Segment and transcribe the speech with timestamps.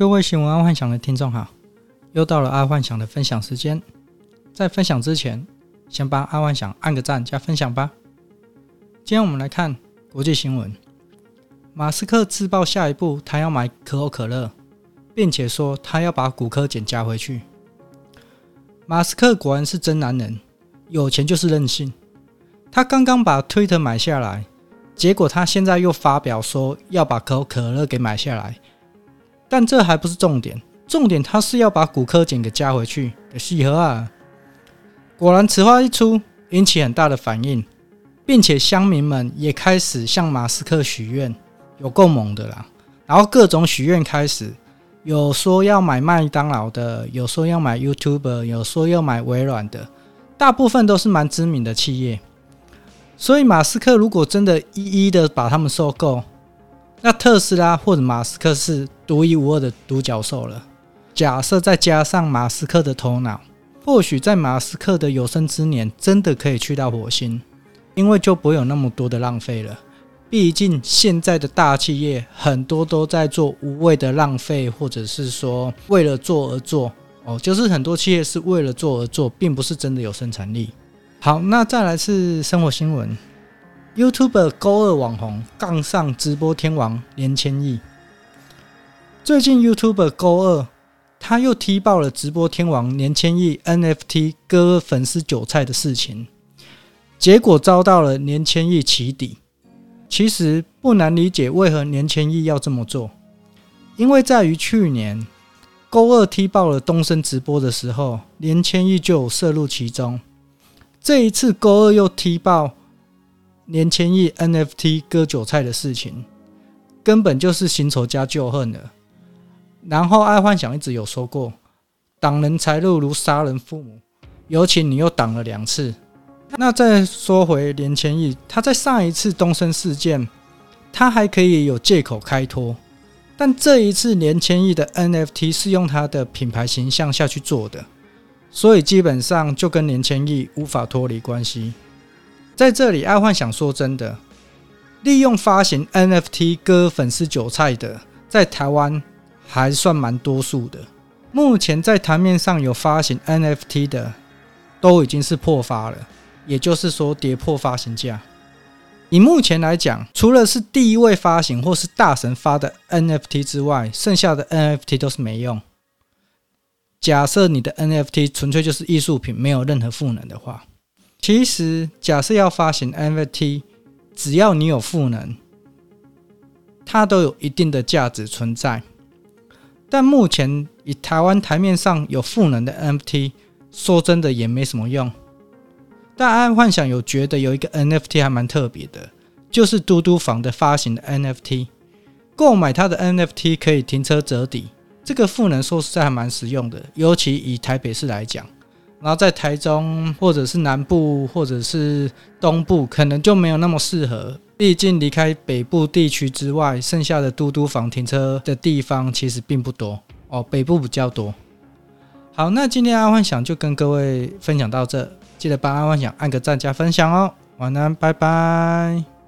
[0.00, 1.46] 各位新闻阿幻想的听众好，
[2.12, 3.82] 又到了阿幻想的分享时间。
[4.50, 5.46] 在分享之前，
[5.90, 7.90] 先帮阿幻想按个赞加分享吧。
[9.04, 9.76] 今天我们来看
[10.10, 10.74] 国际新闻：
[11.74, 14.50] 马斯克自曝下一步他要买可口可乐，
[15.14, 17.42] 并且说他要把古柯碱加回去。
[18.86, 20.40] 马斯克果然是真男人，
[20.88, 21.92] 有钱就是任性。
[22.72, 24.46] 他刚刚把推特买下来，
[24.94, 28.58] 结果他现在又发表说要把可口可乐给买下来。
[29.50, 34.08] 但这还不是重点，重点他是要把古柯碱给加回去的细核啊！
[35.18, 37.64] 果然，此话一出，引起很大的反应，
[38.24, 41.34] 并且乡民们也开始向马斯克许愿，
[41.78, 42.64] 有够猛的啦！
[43.06, 44.54] 然后各种许愿开始，
[45.02, 49.88] 有说要买麦当劳的，有说要买 YouTube，有说要买微软的，
[50.38, 52.20] 大部分都是蛮知名的企业。
[53.16, 56.22] 所以，马斯克如果真的一一的把他们收购，
[57.02, 60.64] 那特斯拉或者马斯克是独一无二的独角兽了。
[61.12, 63.40] 假设再加上马斯克的头脑，
[63.84, 67.42] 或许在马斯克的有生之年，真的可以去到火星，
[67.96, 69.76] 因为就不会有那么多的浪费了。
[70.28, 76.92] 毕竟现在的大企业很多都在做无谓的浪费，或者是说为了做而做
[77.24, 80.70] 哦，就是很多企业是为了做而做，并不是真的有生产力。
[81.18, 83.18] 好，那再来是生活新闻。
[83.96, 87.80] YouTuber 勾二网红杠上直播天王连千亿。
[89.22, 90.66] 最近 YouTuber 勾二
[91.18, 96.26] 他又踢爆了直播天王年千亿 NFT 割粉丝韭菜的事情，
[97.18, 99.36] 结果遭到了年千亿起底。
[100.08, 103.10] 其实不难理解为何年千亿要这么做，
[103.96, 105.24] 因为在于去年
[105.88, 110.18] 勾二踢爆了东升直播的时候，年千亿就有涉入其中。
[111.00, 112.72] 这一次勾二又踢爆。
[113.66, 116.24] 年千亿 NFT 割韭菜的事情，
[117.04, 118.90] 根本就是新仇加旧恨了。
[119.88, 121.52] 然后爱幻想一直有说过，
[122.18, 123.98] 挡人财路如杀人父母，
[124.48, 125.94] 尤其你又挡了两次。
[126.56, 130.28] 那再说回连千亿，他在上一次东升事件，
[130.92, 132.76] 他还可以有借口开脱，
[133.36, 137.84] 但这一次连千亿的 NFT 是用他的品牌形象下去做的，
[138.50, 141.72] 所以基本上就跟连千亿无法脱离关系。
[142.56, 144.18] 在这里，爱幻想说真的，
[145.02, 149.00] 利用发行 NFT 割粉丝韭菜的，在台湾
[149.50, 150.78] 还算蛮多数的。
[151.32, 154.14] 目前在台面上有发行 NFT 的，
[154.80, 156.08] 都已经是破发了，
[156.46, 158.20] 也就是说跌破发行价。
[159.08, 165.60] 以目前来讲，除了是第一位发行或是大神发的 NFT 之外，剩下的 NFT 都是没用。
[167.00, 170.64] 假设你的 NFT 纯粹就是艺术品，没有任何赋能的话。
[171.20, 173.62] 其实，假设要发行 NFT，
[174.14, 175.36] 只要你有赋能，
[176.86, 178.82] 它都有一定的价值存在。
[179.90, 183.32] 但目前以台湾台面上有赋能的 NFT，
[183.72, 185.10] 说真的也没什么用。
[186.16, 189.10] 但爱幻想有觉得有一个 NFT 还蛮特别的，
[189.50, 191.66] 就是嘟嘟房的发行的 NFT，
[192.36, 194.68] 购买它的 NFT 可以停车折抵，
[195.02, 198.46] 这个赋能说实在还蛮实用的，尤其以台北市来讲。
[199.00, 204.38] 然后在台中或者是南部或者是东部，可能就没有那么适合。
[204.56, 211.32] 毕竟离开北部地区之外，剩下的嘟嘟房停车的地方其实并不多哦，北部比较多。
[212.34, 217.32] 好，那今天阿幻想就跟各位分享到这，记得帮阿幻想按个赞加分享哦。
[217.56, 219.19] 晚安，拜拜。